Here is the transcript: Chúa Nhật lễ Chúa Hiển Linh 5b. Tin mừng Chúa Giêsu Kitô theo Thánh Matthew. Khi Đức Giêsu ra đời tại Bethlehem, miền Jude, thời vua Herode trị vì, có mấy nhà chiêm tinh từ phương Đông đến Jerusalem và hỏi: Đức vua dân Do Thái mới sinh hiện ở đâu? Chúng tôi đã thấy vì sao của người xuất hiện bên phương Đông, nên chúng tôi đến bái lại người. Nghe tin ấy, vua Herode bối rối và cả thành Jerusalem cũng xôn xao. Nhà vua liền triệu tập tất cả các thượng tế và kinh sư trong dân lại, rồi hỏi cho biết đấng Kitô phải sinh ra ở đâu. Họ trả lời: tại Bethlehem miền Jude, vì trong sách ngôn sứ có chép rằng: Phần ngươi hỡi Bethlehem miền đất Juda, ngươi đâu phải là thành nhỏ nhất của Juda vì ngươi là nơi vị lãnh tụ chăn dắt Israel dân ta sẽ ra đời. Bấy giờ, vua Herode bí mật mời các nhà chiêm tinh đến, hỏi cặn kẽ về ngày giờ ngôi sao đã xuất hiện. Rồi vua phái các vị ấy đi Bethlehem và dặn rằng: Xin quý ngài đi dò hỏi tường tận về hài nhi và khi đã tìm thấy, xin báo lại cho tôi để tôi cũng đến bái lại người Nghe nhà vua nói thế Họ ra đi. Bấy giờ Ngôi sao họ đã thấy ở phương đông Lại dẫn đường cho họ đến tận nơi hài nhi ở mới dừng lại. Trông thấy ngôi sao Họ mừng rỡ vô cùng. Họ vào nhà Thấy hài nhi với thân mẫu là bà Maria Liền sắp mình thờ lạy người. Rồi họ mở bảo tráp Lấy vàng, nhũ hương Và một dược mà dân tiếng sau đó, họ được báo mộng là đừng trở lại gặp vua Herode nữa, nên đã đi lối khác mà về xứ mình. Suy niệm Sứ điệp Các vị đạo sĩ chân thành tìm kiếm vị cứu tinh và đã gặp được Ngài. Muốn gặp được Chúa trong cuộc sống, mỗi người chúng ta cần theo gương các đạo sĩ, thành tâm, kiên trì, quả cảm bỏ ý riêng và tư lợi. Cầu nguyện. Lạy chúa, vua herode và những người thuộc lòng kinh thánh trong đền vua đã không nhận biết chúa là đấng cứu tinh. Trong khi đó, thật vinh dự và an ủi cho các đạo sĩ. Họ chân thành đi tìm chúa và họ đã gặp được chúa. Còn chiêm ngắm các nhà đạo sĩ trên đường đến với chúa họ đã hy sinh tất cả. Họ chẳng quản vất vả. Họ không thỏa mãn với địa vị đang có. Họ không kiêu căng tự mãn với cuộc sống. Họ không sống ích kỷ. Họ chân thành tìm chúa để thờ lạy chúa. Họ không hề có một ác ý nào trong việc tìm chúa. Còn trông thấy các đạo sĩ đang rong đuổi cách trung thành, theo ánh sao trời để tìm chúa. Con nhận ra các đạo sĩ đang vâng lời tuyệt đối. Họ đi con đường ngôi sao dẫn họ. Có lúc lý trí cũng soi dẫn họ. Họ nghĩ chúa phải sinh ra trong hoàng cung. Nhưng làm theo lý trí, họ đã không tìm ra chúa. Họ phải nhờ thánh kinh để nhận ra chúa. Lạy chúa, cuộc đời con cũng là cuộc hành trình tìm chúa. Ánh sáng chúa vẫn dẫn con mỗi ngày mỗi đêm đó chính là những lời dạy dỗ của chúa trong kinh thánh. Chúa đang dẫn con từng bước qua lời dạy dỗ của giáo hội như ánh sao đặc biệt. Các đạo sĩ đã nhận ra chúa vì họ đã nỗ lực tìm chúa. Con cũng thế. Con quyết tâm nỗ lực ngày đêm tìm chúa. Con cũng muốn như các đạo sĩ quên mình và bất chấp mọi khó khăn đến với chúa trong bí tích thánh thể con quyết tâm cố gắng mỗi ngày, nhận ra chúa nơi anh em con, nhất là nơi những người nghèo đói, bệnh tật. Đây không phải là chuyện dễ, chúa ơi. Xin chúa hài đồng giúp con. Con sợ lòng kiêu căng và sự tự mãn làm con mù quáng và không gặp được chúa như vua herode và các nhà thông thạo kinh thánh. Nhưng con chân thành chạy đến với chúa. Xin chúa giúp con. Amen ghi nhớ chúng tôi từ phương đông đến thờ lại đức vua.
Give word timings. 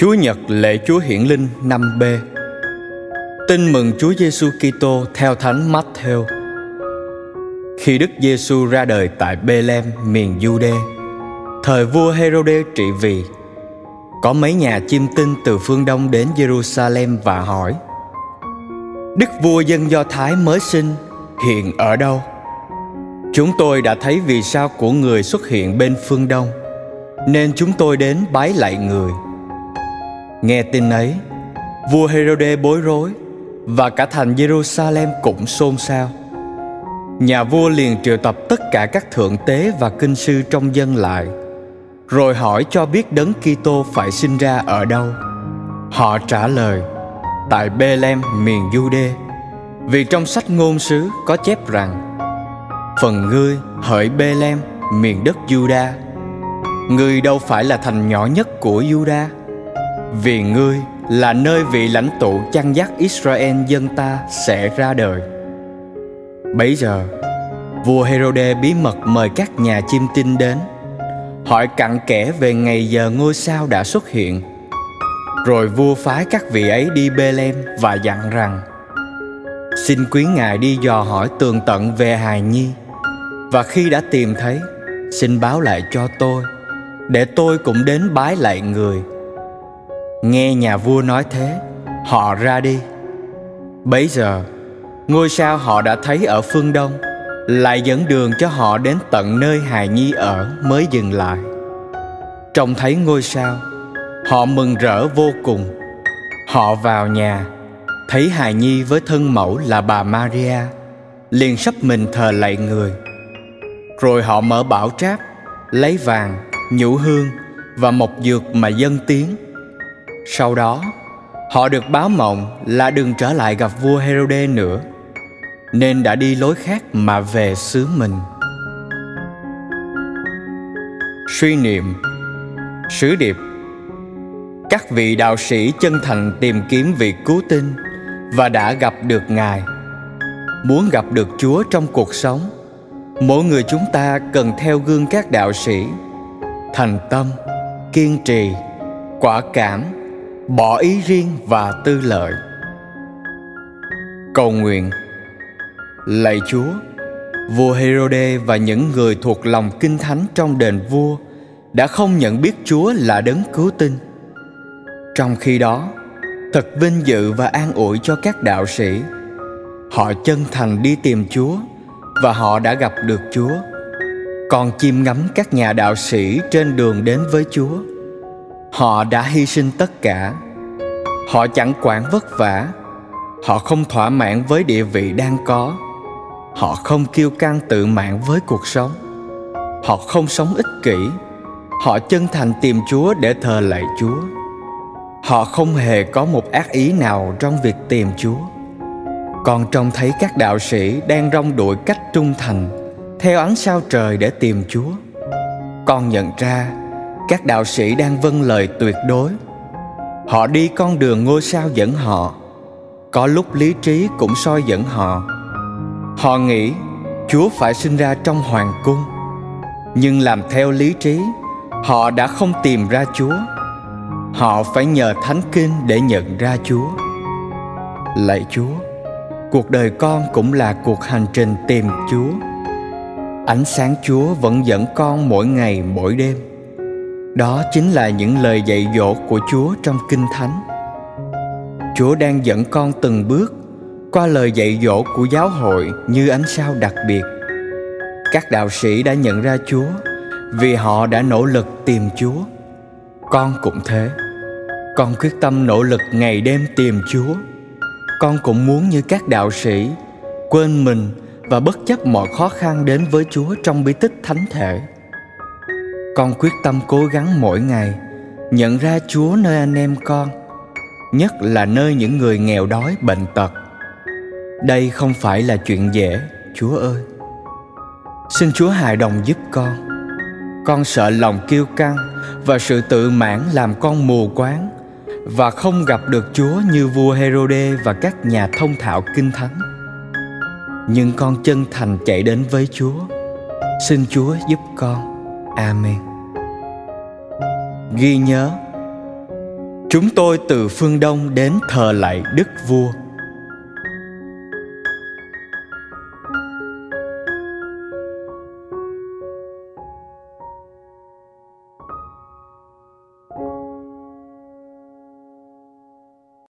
Chúa 0.00 0.14
Nhật 0.14 0.38
lễ 0.48 0.78
Chúa 0.86 0.98
Hiển 0.98 1.22
Linh 1.22 1.48
5b. 1.62 2.18
Tin 3.48 3.72
mừng 3.72 3.92
Chúa 3.98 4.12
Giêsu 4.18 4.46
Kitô 4.60 5.04
theo 5.14 5.34
Thánh 5.34 5.72
Matthew. 5.72 6.24
Khi 7.80 7.98
Đức 7.98 8.10
Giêsu 8.20 8.66
ra 8.66 8.84
đời 8.84 9.08
tại 9.18 9.36
Bethlehem, 9.36 9.84
miền 10.04 10.38
Jude, 10.38 10.76
thời 11.64 11.86
vua 11.86 12.10
Herode 12.10 12.62
trị 12.74 12.84
vì, 13.00 13.24
có 14.22 14.32
mấy 14.32 14.54
nhà 14.54 14.80
chiêm 14.88 15.02
tinh 15.16 15.34
từ 15.44 15.58
phương 15.58 15.84
Đông 15.84 16.10
đến 16.10 16.28
Jerusalem 16.36 17.16
và 17.24 17.40
hỏi: 17.40 17.74
Đức 19.16 19.30
vua 19.42 19.60
dân 19.60 19.90
Do 19.90 20.04
Thái 20.04 20.36
mới 20.36 20.60
sinh 20.60 20.94
hiện 21.46 21.72
ở 21.78 21.96
đâu? 21.96 22.22
Chúng 23.32 23.52
tôi 23.58 23.82
đã 23.82 23.94
thấy 23.94 24.20
vì 24.20 24.42
sao 24.42 24.68
của 24.68 24.92
người 24.92 25.22
xuất 25.22 25.48
hiện 25.48 25.78
bên 25.78 25.96
phương 26.08 26.28
Đông, 26.28 26.48
nên 27.28 27.52
chúng 27.56 27.72
tôi 27.72 27.96
đến 27.96 28.24
bái 28.32 28.52
lại 28.52 28.76
người. 28.76 29.10
Nghe 30.42 30.62
tin 30.62 30.90
ấy, 30.90 31.14
vua 31.92 32.06
Herode 32.06 32.56
bối 32.56 32.80
rối 32.80 33.10
và 33.66 33.90
cả 33.90 34.06
thành 34.06 34.34
Jerusalem 34.34 35.08
cũng 35.22 35.46
xôn 35.46 35.76
xao. 35.76 36.10
Nhà 37.18 37.44
vua 37.44 37.68
liền 37.68 38.02
triệu 38.02 38.16
tập 38.16 38.36
tất 38.48 38.60
cả 38.72 38.86
các 38.86 39.10
thượng 39.10 39.36
tế 39.46 39.72
và 39.80 39.90
kinh 39.90 40.14
sư 40.14 40.42
trong 40.50 40.74
dân 40.74 40.96
lại, 40.96 41.26
rồi 42.08 42.34
hỏi 42.34 42.64
cho 42.70 42.86
biết 42.86 43.12
đấng 43.12 43.32
Kitô 43.32 43.86
phải 43.92 44.10
sinh 44.10 44.38
ra 44.38 44.62
ở 44.66 44.84
đâu. 44.84 45.06
Họ 45.90 46.18
trả 46.18 46.46
lời: 46.46 46.82
tại 47.50 47.70
Bethlehem 47.70 48.22
miền 48.44 48.62
Jude, 48.72 49.10
vì 49.86 50.04
trong 50.04 50.26
sách 50.26 50.50
ngôn 50.50 50.78
sứ 50.78 51.08
có 51.26 51.36
chép 51.36 51.68
rằng: 51.68 52.18
Phần 53.00 53.26
ngươi 53.26 53.58
hỡi 53.80 54.08
Bethlehem 54.08 54.58
miền 54.94 55.24
đất 55.24 55.36
Juda, 55.48 55.86
ngươi 56.90 57.20
đâu 57.20 57.38
phải 57.38 57.64
là 57.64 57.76
thành 57.76 58.08
nhỏ 58.08 58.26
nhất 58.26 58.60
của 58.60 58.82
Juda 58.82 59.26
vì 60.12 60.42
ngươi 60.42 60.76
là 61.10 61.32
nơi 61.32 61.64
vị 61.64 61.88
lãnh 61.88 62.08
tụ 62.20 62.40
chăn 62.52 62.76
dắt 62.76 62.90
Israel 62.98 63.56
dân 63.66 63.88
ta 63.96 64.18
sẽ 64.46 64.70
ra 64.76 64.94
đời. 64.94 65.20
Bấy 66.56 66.74
giờ, 66.74 67.04
vua 67.84 68.02
Herode 68.02 68.54
bí 68.54 68.74
mật 68.74 68.96
mời 69.04 69.28
các 69.36 69.50
nhà 69.58 69.80
chiêm 69.88 70.02
tinh 70.14 70.38
đến, 70.38 70.58
hỏi 71.46 71.68
cặn 71.76 71.98
kẽ 72.06 72.32
về 72.40 72.54
ngày 72.54 72.90
giờ 72.90 73.10
ngôi 73.10 73.34
sao 73.34 73.66
đã 73.66 73.84
xuất 73.84 74.08
hiện. 74.08 74.42
Rồi 75.46 75.68
vua 75.68 75.94
phái 75.94 76.24
các 76.24 76.44
vị 76.52 76.68
ấy 76.68 76.88
đi 76.94 77.10
Bethlehem 77.10 77.54
và 77.80 77.94
dặn 77.94 78.30
rằng: 78.30 78.60
Xin 79.86 79.98
quý 80.10 80.24
ngài 80.24 80.58
đi 80.58 80.78
dò 80.82 81.02
hỏi 81.02 81.28
tường 81.38 81.60
tận 81.66 81.96
về 81.96 82.16
hài 82.16 82.40
nhi 82.40 82.68
và 83.52 83.62
khi 83.62 83.90
đã 83.90 84.02
tìm 84.10 84.34
thấy, 84.40 84.60
xin 85.20 85.40
báo 85.40 85.60
lại 85.60 85.82
cho 85.90 86.08
tôi 86.18 86.42
để 87.08 87.24
tôi 87.24 87.58
cũng 87.58 87.84
đến 87.84 88.14
bái 88.14 88.36
lại 88.36 88.60
người 88.60 89.02
Nghe 90.22 90.54
nhà 90.54 90.76
vua 90.76 91.02
nói 91.02 91.24
thế 91.30 91.60
Họ 92.06 92.34
ra 92.34 92.60
đi. 92.60 92.78
Bấy 93.84 94.08
giờ 94.08 94.42
Ngôi 95.08 95.28
sao 95.28 95.56
họ 95.56 95.82
đã 95.82 95.96
thấy 96.02 96.24
ở 96.24 96.42
phương 96.42 96.72
đông 96.72 96.92
Lại 97.46 97.82
dẫn 97.82 98.08
đường 98.08 98.30
cho 98.38 98.48
họ 98.48 98.78
đến 98.78 98.96
tận 99.10 99.40
nơi 99.40 99.60
hài 99.60 99.88
nhi 99.88 100.12
ở 100.12 100.50
mới 100.64 100.86
dừng 100.90 101.12
lại. 101.12 101.38
Trông 102.54 102.74
thấy 102.74 102.94
ngôi 102.94 103.22
sao 103.22 103.56
Họ 104.30 104.44
mừng 104.44 104.74
rỡ 104.74 105.08
vô 105.08 105.30
cùng. 105.44 105.80
Họ 106.48 106.74
vào 106.74 107.06
nhà 107.06 107.46
Thấy 108.08 108.28
hài 108.28 108.54
nhi 108.54 108.82
với 108.82 109.00
thân 109.06 109.34
mẫu 109.34 109.60
là 109.66 109.80
bà 109.80 110.02
Maria 110.02 110.58
Liền 111.30 111.56
sắp 111.56 111.74
mình 111.82 112.06
thờ 112.12 112.32
lạy 112.32 112.56
người. 112.56 112.92
Rồi 114.00 114.22
họ 114.22 114.40
mở 114.40 114.62
bảo 114.62 114.90
tráp 114.98 115.20
Lấy 115.70 115.96
vàng, 115.96 116.36
nhũ 116.72 116.96
hương 116.96 117.26
Và 117.76 117.90
một 117.90 118.10
dược 118.22 118.54
mà 118.54 118.68
dân 118.68 118.98
tiếng 119.06 119.36
sau 120.26 120.54
đó, 120.54 120.82
họ 121.50 121.68
được 121.68 121.84
báo 121.90 122.08
mộng 122.08 122.62
là 122.66 122.90
đừng 122.90 123.14
trở 123.18 123.32
lại 123.32 123.54
gặp 123.54 123.70
vua 123.82 123.98
Herode 123.98 124.46
nữa, 124.46 124.80
nên 125.72 126.02
đã 126.02 126.14
đi 126.14 126.34
lối 126.34 126.54
khác 126.54 126.82
mà 126.92 127.20
về 127.20 127.54
xứ 127.54 127.86
mình. 127.96 128.14
Suy 131.28 131.56
niệm 131.56 131.94
Sứ 132.90 133.16
điệp 133.16 133.36
Các 134.70 134.90
vị 134.90 135.16
đạo 135.16 135.36
sĩ 135.36 135.72
chân 135.80 136.00
thành 136.04 136.32
tìm 136.40 136.62
kiếm 136.68 136.94
vị 136.98 137.14
cứu 137.24 137.40
tinh 137.48 137.74
và 138.34 138.48
đã 138.48 138.72
gặp 138.72 138.94
được 139.02 139.22
Ngài. 139.28 139.62
Muốn 140.64 140.88
gặp 140.92 141.04
được 141.12 141.28
Chúa 141.38 141.62
trong 141.70 141.86
cuộc 141.86 142.14
sống, 142.14 142.40
mỗi 143.20 143.44
người 143.44 143.62
chúng 143.62 143.84
ta 143.92 144.18
cần 144.32 144.52
theo 144.58 144.78
gương 144.78 145.06
các 145.06 145.30
đạo 145.30 145.52
sĩ, 145.52 145.84
thành 146.74 146.98
tâm, 147.10 147.26
kiên 147.92 148.18
trì, 148.24 148.50
quả 149.20 149.42
cảm 149.52 149.99
bỏ 150.56 150.76
ý 150.76 151.00
riêng 151.06 151.28
và 151.46 151.72
tư 151.84 152.00
lợi. 152.04 152.32
Cầu 154.34 154.50
nguyện. 154.50 154.90
Lạy 156.06 156.40
chúa, 156.48 156.66
vua 157.56 157.72
herode 157.72 158.38
và 158.38 158.56
những 158.56 158.92
người 158.92 159.18
thuộc 159.22 159.46
lòng 159.46 159.70
kinh 159.80 159.98
thánh 159.98 160.24
trong 160.34 160.58
đền 160.58 160.80
vua 160.90 161.16
đã 161.72 161.86
không 161.86 162.18
nhận 162.18 162.40
biết 162.40 162.52
chúa 162.64 162.92
là 162.96 163.20
đấng 163.20 163.42
cứu 163.52 163.70
tinh. 163.78 163.92
Trong 165.14 165.36
khi 165.36 165.58
đó, 165.58 165.88
thật 166.52 166.66
vinh 166.80 167.06
dự 167.06 167.32
và 167.32 167.46
an 167.46 167.72
ủi 167.72 167.98
cho 168.02 168.16
các 168.16 168.42
đạo 168.42 168.66
sĩ. 168.66 169.00
Họ 169.90 170.12
chân 170.24 170.44
thành 170.52 170.82
đi 170.82 170.96
tìm 171.02 171.26
chúa 171.30 171.56
và 172.22 172.32
họ 172.32 172.58
đã 172.58 172.74
gặp 172.74 172.92
được 173.06 173.20
chúa. 173.32 173.52
Còn 174.50 174.70
chiêm 174.78 175.02
ngắm 175.02 175.16
các 175.34 175.54
nhà 175.54 175.72
đạo 175.72 175.94
sĩ 175.94 176.40
trên 176.50 176.76
đường 176.76 177.04
đến 177.04 177.20
với 177.32 177.44
chúa 177.50 177.78
họ 178.72 179.04
đã 179.04 179.22
hy 179.22 179.46
sinh 179.46 179.70
tất 179.78 180.02
cả. 180.02 180.34
Họ 181.28 181.46
chẳng 181.46 181.72
quản 181.82 182.04
vất 182.12 182.24
vả. 182.38 182.68
Họ 183.46 183.58
không 183.58 183.84
thỏa 183.84 184.08
mãn 184.08 184.42
với 184.48 184.64
địa 184.64 184.82
vị 184.82 185.12
đang 185.12 185.36
có. 185.46 185.74
Họ 186.54 186.74
không 186.74 187.04
kiêu 187.04 187.30
căng 187.30 187.60
tự 187.68 187.86
mãn 187.86 188.20
với 188.26 188.40
cuộc 188.40 188.66
sống. 188.66 188.90
Họ 189.84 189.96
không 189.96 190.26
sống 190.26 190.54
ích 190.54 190.66
kỷ. 190.82 190.96
Họ 191.84 191.98
chân 191.98 192.26
thành 192.32 192.52
tìm 192.60 192.80
chúa 192.90 193.14
để 193.14 193.34
thờ 193.34 193.60
lạy 193.60 193.82
chúa. 194.00 194.16
Họ 195.24 195.44
không 195.44 195.74
hề 195.74 196.02
có 196.02 196.24
một 196.24 196.52
ác 196.52 196.70
ý 196.70 196.92
nào 196.92 197.34
trong 197.40 197.58
việc 197.62 197.74
tìm 197.88 198.08
chúa. 198.16 198.38
Còn 199.44 199.70
trông 199.70 199.90
thấy 199.90 200.12
các 200.20 200.36
đạo 200.36 200.58
sĩ 200.58 201.00
đang 201.08 201.30
rong 201.32 201.56
đuổi 201.56 201.76
cách 201.86 201.98
trung 202.12 202.34
thành, 202.38 202.68
theo 203.20 203.38
ánh 203.38 203.56
sao 203.56 203.80
trời 203.90 204.16
để 204.16 204.30
tìm 204.30 204.64
chúa. 204.68 204.90
Con 205.86 206.08
nhận 206.08 206.30
ra 206.38 206.66
các 207.30 207.46
đạo 207.46 207.64
sĩ 207.64 207.94
đang 207.94 208.20
vâng 208.20 208.42
lời 208.42 208.68
tuyệt 208.80 208.94
đối. 209.08 209.30
Họ 210.28 210.46
đi 210.46 210.68
con 210.68 210.98
đường 210.98 211.24
ngôi 211.24 211.42
sao 211.42 211.68
dẫn 211.74 211.92
họ. 211.92 212.34
Có 213.10 213.26
lúc 213.26 213.54
lý 213.54 213.74
trí 213.82 214.08
cũng 214.18 214.34
soi 214.34 214.62
dẫn 214.66 214.82
họ. 214.82 215.22
Họ 216.18 216.38
nghĩ 216.38 216.72
chúa 217.28 217.48
phải 217.48 217.74
sinh 217.74 217.96
ra 217.96 218.14
trong 218.14 218.42
hoàng 218.42 218.72
cung. 218.84 219.04
Nhưng 219.94 220.20
làm 220.20 220.42
theo 220.50 220.70
lý 220.70 220.94
trí, 221.00 221.20
họ 221.84 222.10
đã 222.10 222.26
không 222.26 222.52
tìm 222.62 222.88
ra 222.88 223.04
chúa. 223.14 223.34
Họ 224.34 224.62
phải 224.62 224.86
nhờ 224.86 225.14
thánh 225.22 225.40
kinh 225.52 225.70
để 225.86 226.00
nhận 226.00 226.38
ra 226.38 226.56
chúa. 226.64 226.86
Lạy 228.16 228.46
chúa, 228.50 228.74
cuộc 229.50 229.70
đời 229.70 229.90
con 229.90 230.22
cũng 230.32 230.52
là 230.52 230.72
cuộc 230.72 231.04
hành 231.04 231.26
trình 231.32 231.54
tìm 231.68 231.86
chúa. 232.10 232.30
Ánh 233.46 233.64
sáng 233.64 233.94
chúa 234.02 234.34
vẫn 234.34 234.66
dẫn 234.66 234.86
con 234.94 235.28
mỗi 235.28 235.46
ngày 235.46 235.82
mỗi 235.82 236.16
đêm 236.16 236.49
đó 237.34 237.62
chính 237.72 237.90
là 237.90 238.08
những 238.08 238.42
lời 238.42 238.62
dạy 238.66 238.86
dỗ 238.96 239.14
của 239.14 239.40
chúa 239.50 239.74
trong 239.82 239.98
kinh 240.10 240.24
thánh. 240.34 240.60
Chúa 241.96 242.14
đang 242.14 242.46
dẫn 242.46 242.64
con 242.64 242.92
từng 243.02 243.28
bước 243.28 243.54
qua 244.12 244.26
lời 244.26 244.52
dạy 244.52 244.78
dỗ 244.82 245.02
của 245.16 245.26
giáo 245.32 245.48
hội 245.48 245.90
như 246.06 246.28
ánh 246.28 246.42
sao 246.46 246.74
đặc 246.80 246.94
biệt. 247.08 247.22
Các 248.32 248.50
đạo 248.50 248.68
sĩ 248.70 249.02
đã 249.02 249.14
nhận 249.14 249.42
ra 249.42 249.56
chúa 249.66 249.86
vì 250.54 250.74
họ 250.74 251.06
đã 251.06 251.22
nỗ 251.22 251.44
lực 251.44 251.66
tìm 251.84 252.02
chúa. 252.16 252.42
Con 253.30 253.54
cũng 253.62 253.80
thế. 253.84 254.10
Con 254.96 255.14
quyết 255.20 255.32
tâm 255.40 255.66
nỗ 255.66 255.82
lực 255.82 256.00
ngày 256.12 256.40
đêm 256.40 256.66
tìm 256.76 257.00
chúa. 257.10 257.34
Con 258.20 258.38
cũng 258.42 258.66
muốn 258.66 258.88
như 258.88 259.02
các 259.02 259.28
đạo 259.28 259.50
sĩ 259.50 259.90
quên 260.48 260.84
mình 260.84 261.08
và 261.42 261.60
bất 261.60 261.78
chấp 261.86 262.06
mọi 262.06 262.28
khó 262.36 262.48
khăn 262.48 262.84
đến 262.84 263.06
với 263.10 263.24
chúa 263.30 263.54
trong 263.62 263.84
bí 263.84 263.92
tích 263.92 264.12
thánh 264.22 264.44
thể 264.50 264.80
con 266.20 266.34
quyết 266.38 266.52
tâm 266.62 266.80
cố 266.86 267.06
gắng 267.06 267.40
mỗi 267.40 267.60
ngày, 267.60 267.94
nhận 268.50 268.78
ra 268.78 268.98
chúa 269.08 269.36
nơi 269.38 269.56
anh 269.56 269.74
em 269.74 269.96
con, 270.04 270.28
nhất 271.12 271.32
là 271.40 271.64
nơi 271.64 271.94
những 271.94 272.18
người 272.18 272.38
nghèo 272.38 272.66
đói, 272.66 272.96
bệnh 273.00 273.26
tật. 273.34 273.52
Đây 274.64 274.90
không 274.90 275.14
phải 275.14 275.42
là 275.42 275.56
chuyện 275.56 275.94
dễ, 275.94 276.20
chúa 276.54 276.76
ơi. 276.76 277.02
Xin 278.30 278.52
chúa 278.52 278.68
hài 278.68 278.96
đồng 278.96 279.20
giúp 279.24 279.36
con. 279.50 279.88
Con 280.66 280.84
sợ 280.84 281.10
lòng 281.10 281.38
kiêu 281.48 281.66
căng 281.76 281.96
và 282.46 282.58
sự 282.58 282.80
tự 282.88 283.10
mãn 283.10 283.40
làm 283.52 283.74
con 283.80 284.06
mù 284.06 284.30
quáng 284.34 284.70
và 285.24 285.50
không 285.50 285.84
gặp 285.84 286.00
được 286.08 286.30
chúa 286.32 286.60
như 286.72 286.88
vua 286.88 287.12
herode 287.12 287.72
và 287.84 287.92
các 287.92 288.26
nhà 288.26 288.48
thông 288.58 288.74
thạo 288.80 289.02
kinh 289.16 289.30
thánh. 289.32 289.58
Nhưng 290.88 291.12
con 291.12 291.42
chân 291.42 291.64
thành 291.70 291.98
chạy 292.06 292.22
đến 292.22 292.44
với 292.50 292.68
chúa. 292.72 292.94
Xin 293.88 294.04
chúa 294.10 294.36
giúp 294.48 294.58
con. 294.76 295.10
Amen 295.56 296.09
ghi 297.96 298.16
nhớ 298.16 298.50
chúng 299.90 300.10
tôi 300.16 300.38
từ 300.48 300.68
phương 300.68 301.00
đông 301.00 301.34
đến 301.34 301.52
thờ 301.68 301.92
lại 301.92 302.22
đức 302.34 302.48
vua. 302.68 302.88